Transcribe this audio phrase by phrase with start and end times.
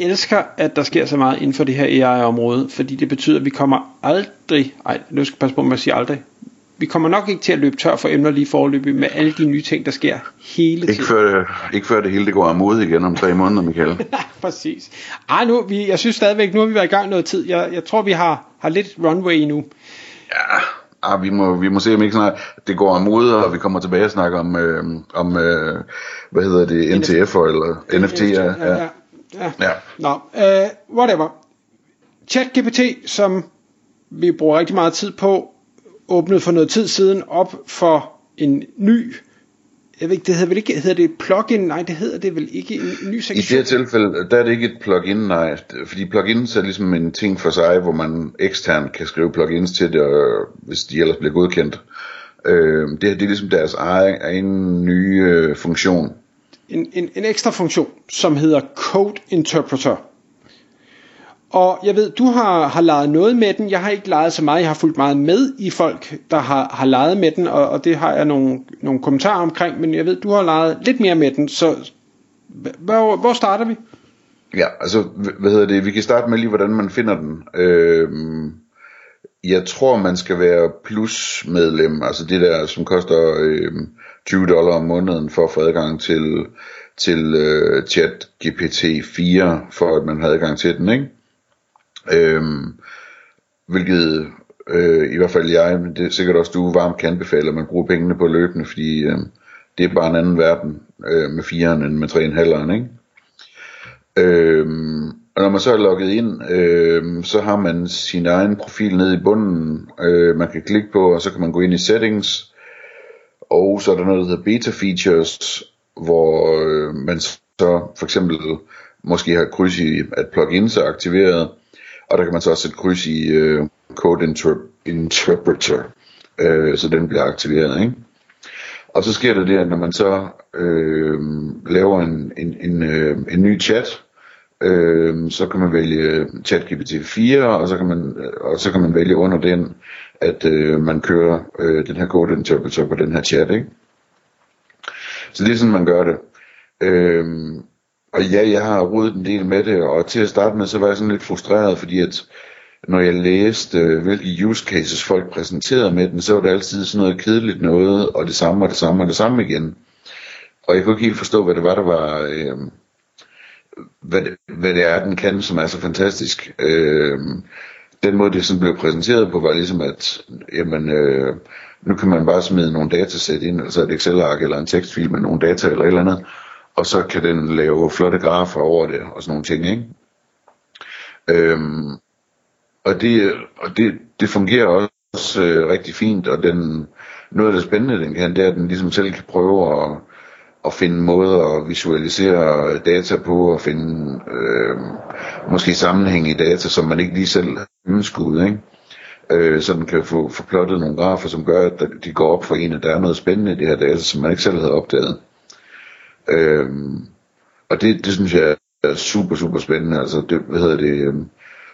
[0.00, 3.44] elsker, at der sker så meget inden for det her AI-område, fordi det betyder, at
[3.44, 6.22] vi kommer aldrig, ej, nu skal jeg passe på med at sige aldrig,
[6.80, 9.44] vi kommer nok ikke til at løbe tør for emner lige forløbig med alle de
[9.44, 10.18] nye ting, der sker
[10.56, 10.90] hele tiden.
[10.90, 14.06] Ikke før, ikke før det hele det går amod igen om tre måneder, Michael.
[14.42, 14.90] Præcis.
[15.28, 17.48] Ej, nu, vi, jeg synes stadigvæk, nu har vi været i gang noget tid.
[17.48, 19.64] Jeg, jeg tror, vi har, har lidt runway endnu.
[20.28, 20.58] Ja,
[21.02, 23.80] ah, vi, må, vi må se, om ikke snart det går amod, og vi kommer
[23.80, 25.84] tilbage og snakker om, øh, om øh,
[26.30, 28.20] hvad hedder det, NTF'er eller NFT.
[28.20, 28.82] Ja, ja.
[28.82, 28.88] ja.
[29.34, 29.52] Ja.
[29.60, 29.70] ja.
[29.98, 31.28] Nå, uh, whatever.
[32.28, 33.44] ChatGPT, som
[34.10, 35.50] vi bruger rigtig meget tid på,
[36.08, 39.14] åbnede for noget tid siden op for en ny
[40.00, 41.60] jeg ved ikke, det hedder vel ikke, hedder det plugin?
[41.60, 43.36] Nej, det hedder det vel ikke en ny sektion?
[43.36, 45.56] I det her tilfælde, der er det ikke et plugin, nej.
[45.86, 49.92] Fordi plugins er ligesom en ting for sig, hvor man eksternt kan skrive plugins til
[49.92, 50.02] det,
[50.62, 51.80] hvis de ellers bliver godkendt.
[52.46, 56.12] Øh, det, det er ligesom deres egen, egen nye øh, funktion.
[56.68, 59.96] En, en, en ekstra funktion, som hedder Code Interpreter.
[61.50, 63.70] Og jeg ved, du har, har leget noget med den.
[63.70, 64.60] Jeg har ikke leget så meget.
[64.60, 67.84] Jeg har fulgt meget med i folk, der har, har leget med den, og, og
[67.84, 69.80] det har jeg nogle, nogle kommentarer omkring.
[69.80, 71.90] Men jeg ved, du har leget lidt mere med den, så
[72.78, 73.76] hvor, hvor starter vi?
[74.56, 75.02] Ja, altså,
[75.38, 75.84] hvad hedder det?
[75.84, 77.42] Vi kan starte med lige, hvordan man finder den.
[77.54, 78.52] Øhm,
[79.44, 83.88] jeg tror, man skal være plus medlem, altså det der, som koster øhm,
[84.30, 86.46] 20 dollar om måneden for at få adgang til,
[86.96, 91.08] til øh, chat GPT-4, for at man havde adgang til den, ikke?
[92.12, 92.74] Øhm,
[93.66, 94.26] hvilket
[94.68, 97.54] øh, i hvert fald jeg, men det er sikkert også du varmt kan anbefale, at
[97.54, 99.18] man bruger pengene på løbende, fordi øh,
[99.78, 102.88] det er bare en anden verden øh, med 4'eren end med 3,5'eren, ikke?
[104.16, 108.96] Øhm, og når man så er logget ind, øh, så har man sin egen profil
[108.96, 111.78] nede i bunden, øh, man kan klikke på, og så kan man gå ind i
[111.78, 112.49] settings,
[113.50, 115.62] og så er der noget, der hedder beta features,
[115.96, 118.38] hvor øh, man så for eksempel
[119.02, 121.48] måske har kryds i, at plugins er aktiveret,
[122.10, 125.82] og der kan man så også sætte kryds i øh, Code interp- Interpreter,
[126.40, 127.80] øh, så den bliver aktiveret.
[127.80, 127.94] Ikke?
[128.88, 131.20] Og så sker der det, at når man så øh,
[131.66, 134.02] laver en, en, en, øh, en ny chat,
[134.62, 138.94] øh, så kan man vælge ChatGPT 4, og så kan man, og så kan man
[138.94, 139.76] vælge under den,
[140.20, 143.50] at øh, man kører øh, den her Code Interpreter på den her chat.
[143.50, 143.66] Ikke?
[145.32, 146.16] Så det er sådan, man gør det.
[146.82, 147.24] Øh,
[148.12, 150.78] og ja, jeg har rodet en del med det, og til at starte med, så
[150.78, 152.22] var jeg sådan lidt frustreret, fordi at
[152.88, 156.84] når jeg læste, øh, hvilke use cases folk præsenterede med den, så var det altid
[156.84, 159.76] sådan noget kedeligt noget, og det samme og det samme og det samme igen.
[160.62, 162.58] Og jeg kunne ikke helt forstå, hvad det var, der var, øh,
[164.02, 166.54] hvad, det, hvad det er, den kan, som er så fantastisk.
[166.58, 167.18] Øh,
[168.02, 170.22] den måde, det sådan blev præsenteret på, var ligesom, at
[170.52, 171.36] jamen, øh,
[171.82, 175.20] nu kan man bare smide nogle datasæt ind, altså et Excel-ark eller en tekstfil med
[175.20, 176.26] nogle data eller et eller andet,
[176.76, 179.86] og så kan den lave flotte grafer over det og sådan nogle ting, ikke?
[181.28, 181.90] Øhm,
[182.84, 186.86] og det, og det, det fungerer også øh, rigtig fint, og den,
[187.30, 189.98] noget af det spændende, den kan, det er, at den ligesom selv kan prøve at,
[190.64, 194.76] at finde måder at visualisere data på, og finde øh,
[195.50, 198.60] måske sammenhæng i data, som man ikke lige selv har ønsket, ikke?
[199.30, 202.54] Øh, så den kan få, forplottet nogle grafer, som gør, at de går op for
[202.54, 204.72] en, at der er noget spændende i det her data, som man ikke selv havde
[204.72, 205.20] opdaget.
[206.28, 206.68] Øh,
[207.70, 210.00] og det, det synes jeg er super, super spændende.
[210.00, 211.28] Altså, det, hvad hedder det, øhm,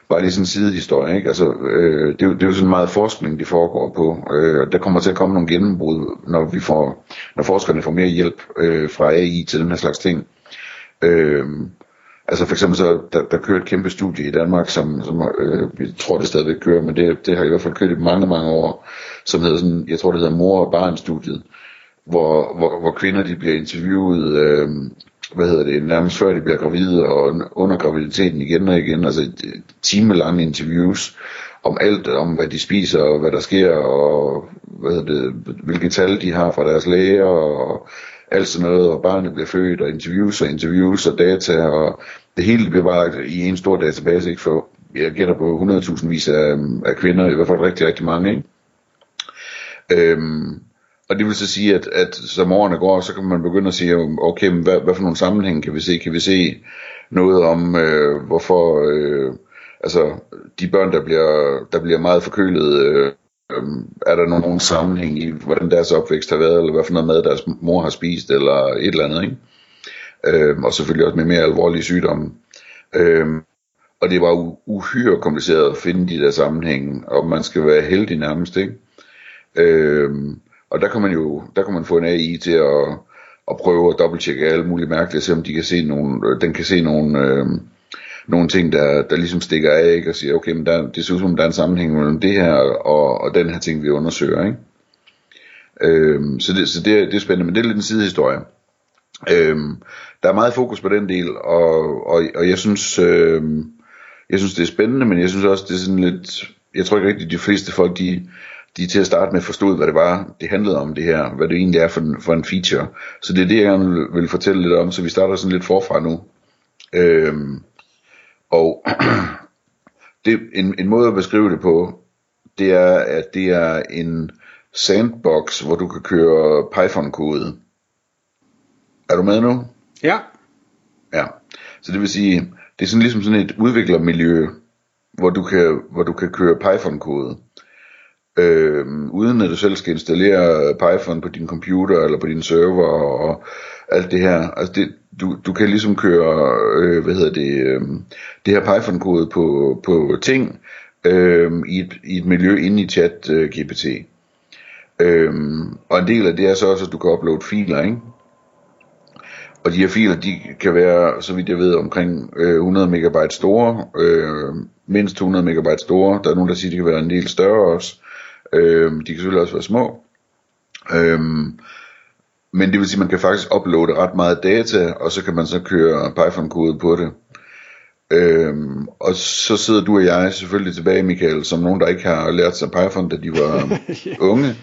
[0.08, 1.28] bare lige sådan en sidehistorie, ikke?
[1.28, 4.34] Altså, øh, det, det er jo sådan meget forskning, de foregår på.
[4.34, 7.06] Øh, der kommer til at komme nogle gennembrud, når vi får,
[7.36, 10.26] når forskerne får mere hjælp øh, fra AI til den her slags ting.
[11.02, 11.44] Øh,
[12.28, 15.68] altså for eksempel så, der, der kører et kæmpe studie i Danmark, som, som øh,
[15.78, 18.26] jeg tror det stadigvæk kører, men det, det har i hvert fald kørt i mange,
[18.26, 18.88] mange år,
[19.24, 21.42] som hedder sådan, jeg tror det hedder mor- og barnstudiet,
[22.04, 24.68] hvor, hvor, hvor kvinder de bliver interviewet, øh,
[25.34, 29.22] hvad hedder det, nærmest før de bliver gravide, og under graviditeten igen og igen, altså
[29.22, 29.52] øh,
[29.82, 31.16] timelange interviews
[31.64, 35.34] om alt, om hvad de spiser, og hvad der sker, og hvad hedder det,
[35.64, 37.88] hvilke tal de har fra deres læger, og
[38.30, 42.00] alt sådan noget, og barnet bliver født, og interviews og interviews og data, og
[42.36, 46.28] det hele bliver bare i en stor database, ikke for, jeg gætter på 100.000 vis
[46.28, 46.56] af,
[46.86, 48.42] af kvinder, i hvert fald rigtig, rigtig mange, ikke?
[49.92, 50.60] Øhm,
[51.08, 53.74] og det vil så sige, at, at som årene går, så kan man begynde at
[53.74, 55.98] sige, okay, men hvad, hvad for nogle sammenhæng kan vi se?
[55.98, 56.64] Kan vi se
[57.10, 59.32] noget om, øh, hvorfor, øh,
[59.80, 60.12] altså
[60.60, 63.12] de børn, der bliver, der bliver meget forkølet, øh,
[63.52, 63.62] øh,
[64.06, 67.22] er der nogen sammenhæng i, hvordan deres opvækst har været, eller hvad for noget mad
[67.22, 69.36] deres mor har spist, eller et eller andet, ikke?
[70.26, 72.30] Øh, og selvfølgelig også med mere alvorlige sygdomme.
[72.94, 73.26] Øh,
[74.00, 78.18] og det var uhyre kompliceret at finde de der sammenhænge, og man skal være heldig
[78.18, 78.72] nærmest, ikke?
[79.56, 80.10] Øh,
[80.70, 82.98] og der kan man jo, der kan man få en AI til at,
[83.50, 86.64] at prøve at dobbelttjekke alle mulige mærkelige, se om de kan se nogle, den kan
[86.64, 87.46] se nogle, øh,
[88.26, 90.10] nogle ting, der, der ligesom stikker af, ikke?
[90.10, 92.32] og siger, okay, men der, det ser ud som, der er en sammenhæng mellem det
[92.32, 94.44] her og, og den her ting, vi undersøger.
[94.44, 94.58] Ikke?
[95.80, 98.38] Øhm, så det, så det, det er spændende, men det er lidt en sidehistorie.
[99.30, 99.76] Øhm,
[100.22, 103.72] der er meget fokus på den del, og, og, og jeg synes, øhm,
[104.30, 106.96] jeg synes det er spændende, men jeg synes også det er sådan lidt, jeg tror
[106.96, 108.28] ikke rigtigt de fleste folk de,
[108.76, 111.48] de til at starte med forstod hvad det var det handlede om det her, hvad
[111.48, 112.86] det egentlig er for en, for en feature.
[113.22, 115.64] Så det er det jeg gerne vil fortælle lidt om, så vi starter sådan lidt
[115.64, 116.20] forfra nu.
[116.92, 117.62] Øhm,
[118.50, 118.84] og
[120.24, 122.00] det, en, en måde at beskrive det på,
[122.58, 124.30] det er, at det er en
[124.74, 127.56] sandbox, hvor du kan køre Python-kode.
[129.10, 129.64] Er du med nu?
[130.02, 130.18] Ja.
[131.12, 131.26] Ja.
[131.80, 132.40] Så det vil sige,
[132.78, 134.46] det er sådan ligesom sådan et udviklermiljø,
[135.12, 137.36] hvor du kan, hvor du kan køre Python-kode.
[138.38, 142.88] Øhm, uden at du selv skal installere Python på din computer eller på din server
[143.28, 143.44] og
[143.88, 144.50] alt det her.
[144.50, 144.88] Altså det,
[145.20, 147.80] du, du kan ligesom køre, øh, hvad hedder det, øh,
[148.46, 150.60] det her Python-kode på, på ting
[151.04, 153.86] øh, i, et, i et miljø inde i chat øh, GPT.
[155.00, 155.34] Øh,
[155.88, 157.96] og en del af det er så også, at du kan uploade filer, ikke?
[159.64, 163.34] Og de her filer, de kan være, så vidt jeg ved, omkring øh, 100 megabyte
[163.34, 164.54] store, øh,
[164.86, 166.20] mindst 200 megabyte store.
[166.24, 168.00] Der er nogen, der siger, at de kan være en del større også.
[168.56, 170.02] Øh, de kan selvfølgelig også være små.
[170.94, 171.20] Øh,
[172.52, 175.34] men det vil sige, at man kan faktisk uploade ret meget data, og så kan
[175.34, 177.10] man så køre Python-kode på det.
[178.10, 182.30] Øhm, og så sidder du og jeg selvfølgelig tilbage, Michael, som nogen, der ikke har
[182.30, 183.78] lært sig Python, da de var
[184.30, 184.56] unge,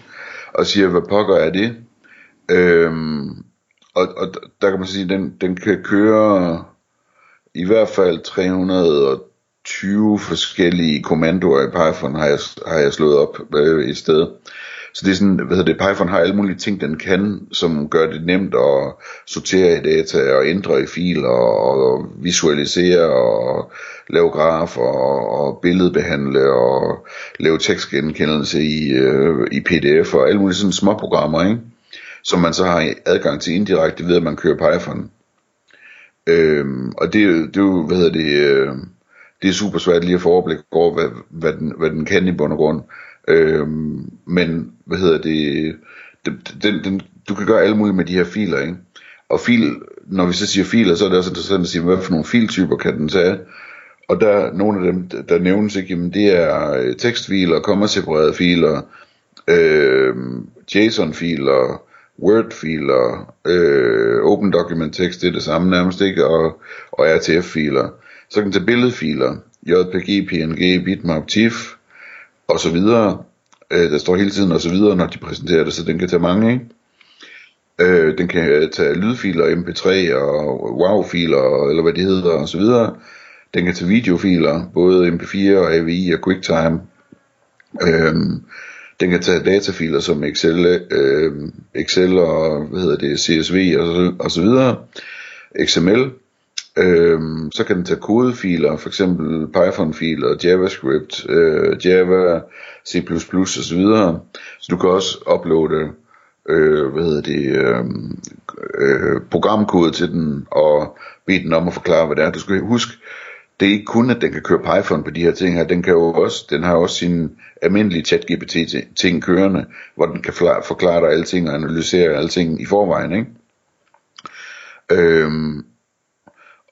[0.54, 1.76] og siger, hvad pokker er det?
[2.50, 3.28] Øhm,
[3.94, 6.64] og, og der kan man sige, at den, den kan køre
[7.54, 8.20] i hvert fald
[9.64, 14.30] 20 forskellige kommandoer i Python, har jeg, har jeg slået op øh, i stedet.
[14.94, 17.88] Så det er sådan, hvad hedder det, Python har alle mulige ting, den kan, som
[17.88, 18.92] gør det nemt at
[19.26, 23.72] sortere i data og ændre i filer og visualisere og
[24.08, 24.80] lave grafer
[25.40, 27.06] og billedbehandle og
[27.38, 31.60] lave tekstgenkendelse i, øh, i PDF og alle mulige sådan små programmer, ikke?
[32.24, 35.10] som man så har adgang til indirekte ved, at man kører Python.
[36.26, 38.74] Øhm, og det, det er jo, hvad hedder det, øh,
[39.44, 42.28] det er super svært lige at få overblik over, hvad, hvad, den, hvad den kan
[42.28, 42.82] i bund og grund.
[43.28, 45.74] Øhm, men, hvad hedder det,
[46.26, 48.76] den, den, den, du kan gøre alt muligt med de her filer, ikke?
[49.28, 49.76] Og fil,
[50.06, 52.24] når vi så siger filer, så er det også interessant at sige, hvad for nogle
[52.24, 53.38] filtyper kan den tage.
[54.08, 58.82] Og der nogle af dem, der nævnes ikke, jamen det er øh, tekstfiler, kommaseparerede filer,
[59.48, 60.14] øh,
[60.74, 61.82] JSON-filer,
[62.22, 66.60] Word-filer, øh, Open Document Text, det er det samme nærmest ikke, og,
[66.92, 67.88] og RTF-filer.
[68.28, 69.36] Så kan man tage billedfiler,
[69.66, 71.74] JPG, PNG, Bitmap, TIFF,
[72.48, 73.22] og så videre.
[73.70, 76.08] Øh, der står hele tiden og så videre, når de præsenterer det, så den kan
[76.08, 76.64] tage mange, ikke?
[77.80, 82.58] Øh, den kan øh, tage lydfiler, mp3 og WAV-filer, eller hvad det hedder, og så
[82.58, 82.96] videre.
[83.54, 86.80] Den kan tage videofiler, både mp4 og AVI og QuickTime.
[87.82, 88.14] Øh,
[89.00, 91.32] den kan tage datafiler som Excel, øh,
[91.74, 94.76] Excel og hvad hedder det, CSV og så, og så videre.
[95.66, 96.10] XML.
[96.78, 102.40] Øhm, så kan den tage kodefiler, for eksempel Python-filer, JavaScript, øh, Java,
[102.88, 104.20] C++ og så videre.
[104.60, 105.90] Så du kan også uploade
[106.48, 107.84] øh, hvad hedder det, øh,
[108.78, 112.30] øh, programkode til den og bede den om at forklare, hvad det er.
[112.30, 112.92] Du skal huske,
[113.60, 115.82] det er ikke kun, at den kan køre Python på de her ting her, den,
[115.82, 117.30] kan jo også, den har også sin
[117.62, 120.32] almindelige chat-GPT ting kørende, hvor den kan
[120.64, 123.26] forklare dig alting og analysere alting i forvejen, ikke?
[124.92, 125.64] Øhm,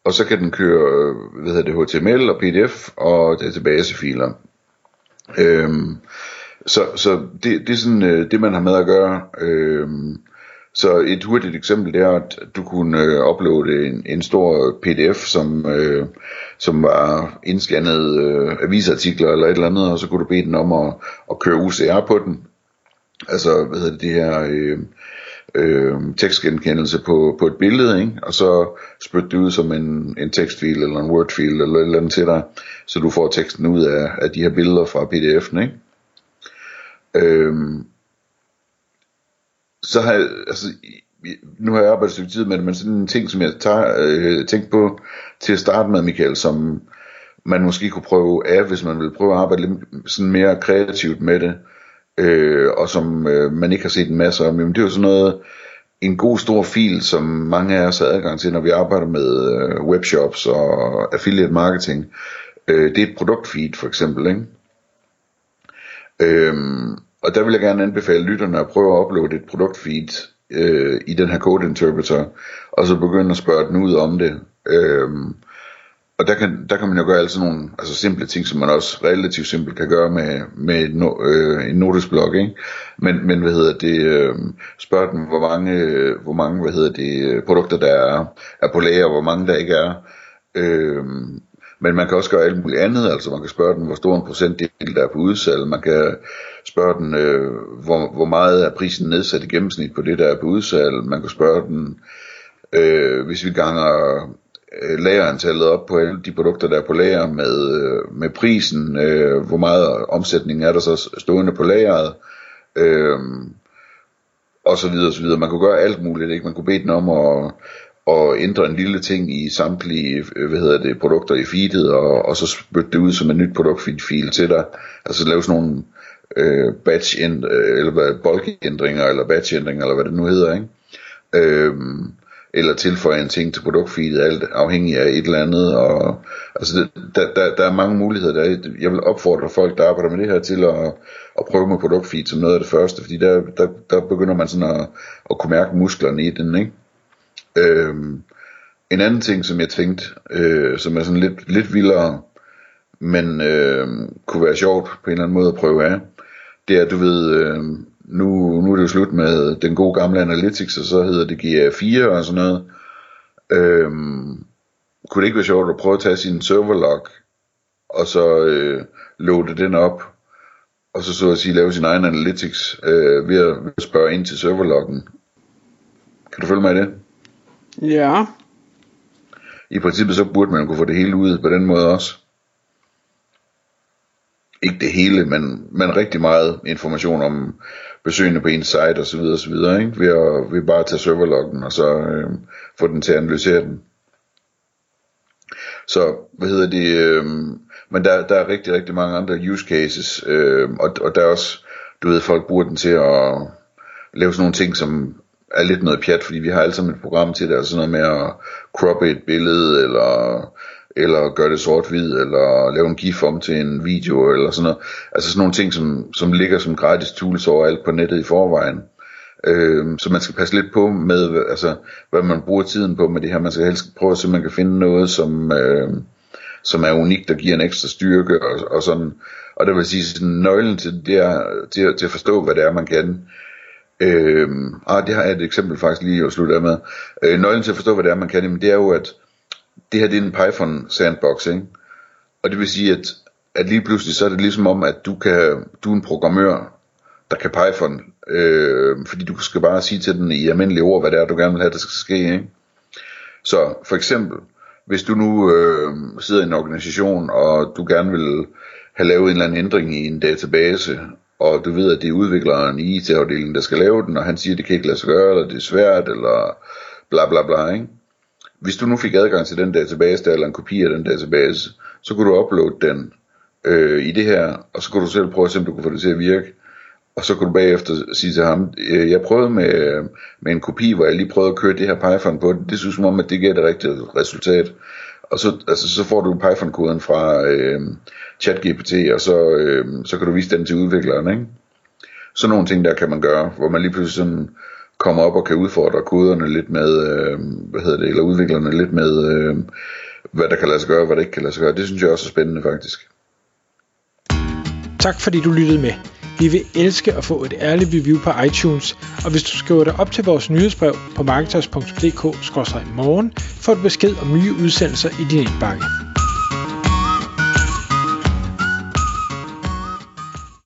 [0.05, 4.33] og så kan den køre øh, hvad hedder det, HTML og PDF og databasefiler.
[5.39, 5.97] Øhm,
[6.67, 9.23] så så det, det er sådan øh, det man har med at gøre.
[9.41, 10.17] Øhm,
[10.75, 15.17] så et hurtigt eksempel det er at du kunne øh, uploade en, en stor PDF
[15.17, 16.07] som øh,
[16.59, 20.55] som var indscannet øh, avisartikler eller et eller andet og så kunne du bede den
[20.55, 20.95] om at,
[21.31, 22.41] at køre UCR på den.
[23.29, 24.79] Altså hvad hedder det, det her øh,
[25.55, 28.13] øh, tekstgenkendelse på, på et billede, ikke?
[28.23, 31.99] og så spytte det ud som en, en tekstfil eller en wordfil eller et eller
[31.99, 32.43] andet til dig,
[32.87, 35.61] så du får teksten ud af, af de her billeder fra pdf'en.
[35.61, 35.75] Ikke?
[37.15, 37.55] Øh,
[39.83, 40.67] så har jeg, altså,
[41.59, 43.53] nu har jeg arbejdet et stykke tid med det, men sådan en ting, som jeg
[43.61, 44.99] tager, øh, tænkte på
[45.41, 46.83] til at starte med, Michael, som,
[47.45, 51.21] man måske kunne prøve af, hvis man vil prøve at arbejde lidt sådan mere kreativt
[51.21, 51.55] med det,
[52.19, 54.59] øh, og som øh, man ikke har set en masse om.
[54.59, 55.38] Jamen, det er jo sådan noget,
[56.00, 59.52] en god stor fil, som mange af os har adgang til, når vi arbejder med
[59.52, 62.12] øh, webshops og affiliate marketing.
[62.69, 64.47] Øh, det er et produktfeed for eksempel, ikke?
[66.21, 71.00] Øhm, og der vil jeg gerne anbefale lytterne at prøve at uploade et produktfeed øh,
[71.07, 72.25] i den her code interpreter,
[72.73, 74.40] og så begynde at spørge den ud om det.
[74.69, 75.35] Øhm,
[76.23, 78.61] og der kan, der kan man jo gøre alle sådan nogle altså simple ting, som
[78.61, 82.55] man også relativt simpelt kan gøre med, med no, øh, en notesblok, ikke?
[82.99, 84.35] Men, men hvad hedder det, øh,
[84.79, 85.75] spørg den, hvor mange,
[86.23, 88.25] hvor mange hvad hedder det, produkter der er,
[88.62, 89.95] er på lager, hvor mange der ikke er.
[90.55, 91.05] Øh,
[91.81, 94.17] men man kan også gøre alt muligt andet, altså man kan spørge den, hvor stor
[94.17, 96.17] en procentdel der er på udsalg, man kan
[96.64, 97.52] spørge den, øh,
[97.85, 101.21] hvor, hvor meget er prisen nedsat i gennemsnit på det, der er på udsalg, man
[101.21, 102.00] kan spørge den,
[102.73, 103.91] øh, hvis vi ganger
[104.83, 108.97] øh, lagerantallet op på alle de produkter, der er på lager med, øh, med prisen,
[108.97, 112.14] øh, hvor meget omsætning er der så stående på lageret,
[112.76, 113.19] øh,
[114.64, 115.38] og så videre og så videre.
[115.38, 116.45] Man kunne gøre alt muligt, ikke?
[116.45, 117.52] Man kunne bede den om at,
[118.07, 122.25] at ændre en lille ting i samtlige, øh, hvad hedder det, produkter i feedet, og,
[122.25, 124.64] og så spytte det ud som et nyt produktfil til dig.
[125.07, 125.83] Altså lave sådan nogle
[126.37, 130.69] øh, batch øh, eller bulk-ændringer, eller batch-ændringer, eller hvad det nu hedder, ikke?
[131.35, 131.75] Øh,
[132.55, 135.77] eller tilføje en ting til produktfeedet, alt afhængig af et eller andet.
[135.77, 136.23] Og,
[136.55, 138.35] altså det, der, der, der er mange muligheder.
[138.35, 138.71] Der.
[138.81, 140.93] Jeg vil opfordre folk, der arbejder med det her, til at,
[141.39, 144.49] at prøve med produktfeed som noget af det første, fordi der, der, der begynder man
[144.49, 144.87] sådan at,
[145.31, 146.55] at kunne mærke musklerne i den.
[146.55, 146.73] Ikke?
[147.59, 148.23] Øhm,
[148.91, 152.21] en anden ting, som jeg tænkte, øh, som er sådan lidt, lidt vildere,
[152.99, 153.89] men øh,
[154.27, 156.01] kunne være sjovt på en eller anden måde at prøve af,
[156.69, 157.65] det er, du ved, øh,
[158.05, 161.41] nu, nu er det jo slut med den gode gamle Analytics, og så hedder det
[161.45, 162.65] GA4 og sådan noget.
[163.53, 164.45] Øhm,
[165.11, 167.07] kunne det ikke være sjovt at prøve at tage sin serverlog,
[167.89, 168.85] og så øh,
[169.19, 170.03] loade den op,
[170.95, 174.15] og så så at sige lave sin egen Analytics øh, ved, at, ved at spørge
[174.15, 175.09] ind til serverloggen.
[176.33, 176.95] Kan du følge mig i det?
[177.83, 178.27] Ja.
[179.71, 182.22] I princippet så burde man kunne få det hele ud på den måde også
[184.62, 187.54] ikke det hele, men, men rigtig meget information om
[188.04, 189.99] besøgende på en site og så videre og så videre, ikke?
[189.99, 192.31] Ved, at, ved bare at tage serverloggen og så øh,
[192.78, 193.83] få den til at analysere den.
[195.87, 197.25] Så, hvad hedder det, øh,
[197.90, 201.26] men der, der er rigtig, rigtig mange andre use cases, øh, og, og der er
[201.26, 201.64] også,
[202.02, 203.35] du ved, folk bruger den til at
[204.14, 205.14] lave sådan nogle ting, som
[205.54, 207.90] er lidt noget pjat, fordi vi har alle sammen et program til det, altså sådan
[207.90, 208.33] noget med at
[208.78, 210.52] croppe et billede, eller
[210.97, 214.79] eller gøre det sort-hvid, eller lave en gif om til en video, eller sådan noget.
[215.13, 218.81] Altså sådan nogle ting, som, som ligger som gratis tools overalt på nettet i forvejen.
[219.47, 221.77] Øh, så man skal passe lidt på med, altså,
[222.11, 223.39] hvad man bruger tiden på med det her.
[223.39, 225.91] Man skal helst prøve at se, om man kan finde noget, som, øh,
[226.65, 229.13] som er unikt og giver en ekstra styrke, og, og sådan.
[229.57, 232.65] Og det vil sige, sådan nøglen til, det er, til, til at forstå, hvad det
[232.65, 233.21] er, man kan.
[234.01, 234.49] Øh,
[234.87, 236.77] ah, det har jeg et eksempel faktisk lige at slutte af med.
[237.23, 239.15] Øh, nøglen til at forstå, hvad det er, man kan, jamen, det er jo, at
[239.93, 241.63] det her det er en Python sandbox, ikke?
[242.43, 243.07] Og det vil sige, at,
[243.55, 246.79] at lige pludselig så er det ligesom om, at du, kan, du er en programmør,
[247.31, 251.11] der kan Python, øh, fordi du skal bare sige til den i almindelige ord, hvad
[251.11, 252.33] det er, du gerne vil have, der skal ske.
[252.33, 252.51] Ikke?
[253.45, 254.39] Så for eksempel,
[254.87, 258.47] hvis du nu øh, sidder i en organisation, og du gerne vil
[258.93, 261.01] have lavet en eller anden ændring i en database,
[261.39, 264.37] og du ved, at det er udvikleren i IT-afdelingen, der skal lave den, og han
[264.37, 266.57] siger, at det kan ikke lade sig gøre, eller det er svært, eller
[267.11, 267.87] bla bla bla, ikke?
[268.62, 271.71] Hvis du nu fik adgang til den database der, eller en kopi af den database,
[272.02, 273.12] så kunne du uploade den
[273.64, 275.83] øh, i det her, og så kunne du selv prøve at se, om du kunne
[275.83, 276.52] få det til at virke.
[277.16, 280.02] Og så kunne du bagefter sige til ham, øh, jeg prøvede med,
[280.40, 282.71] med en kopi, hvor jeg lige prøvede at køre det her Python på det.
[282.71, 284.73] Det synes som om, at det giver det rigtige resultat.
[285.23, 287.81] Og så, altså, så får du Python-koden fra øh,
[288.40, 291.31] ChatGPT, og så, øh, så kan du vise den til udvikleren.
[291.31, 291.47] Ikke?
[292.35, 294.50] Så nogle ting der kan man gøre, hvor man lige pludselig sådan
[295.03, 297.39] kommer op og kan udfordre koderne lidt med, øh,
[297.71, 299.57] hvad hedder det, eller udviklerne lidt med, øh,
[300.33, 301.75] hvad der kan lade sig gøre, og hvad der ikke kan lade sig gøre.
[301.75, 303.09] Det synes jeg også er spændende faktisk.
[305.01, 305.93] Tak fordi du lyttede med.
[306.39, 309.95] Vi vil elske at få et ærligt review på iTunes, og hvis du skriver dig
[309.99, 315.85] op til vores nyhedsbrev på marketers.dk-morgen, får du besked om nye udsendelser i din indbakke.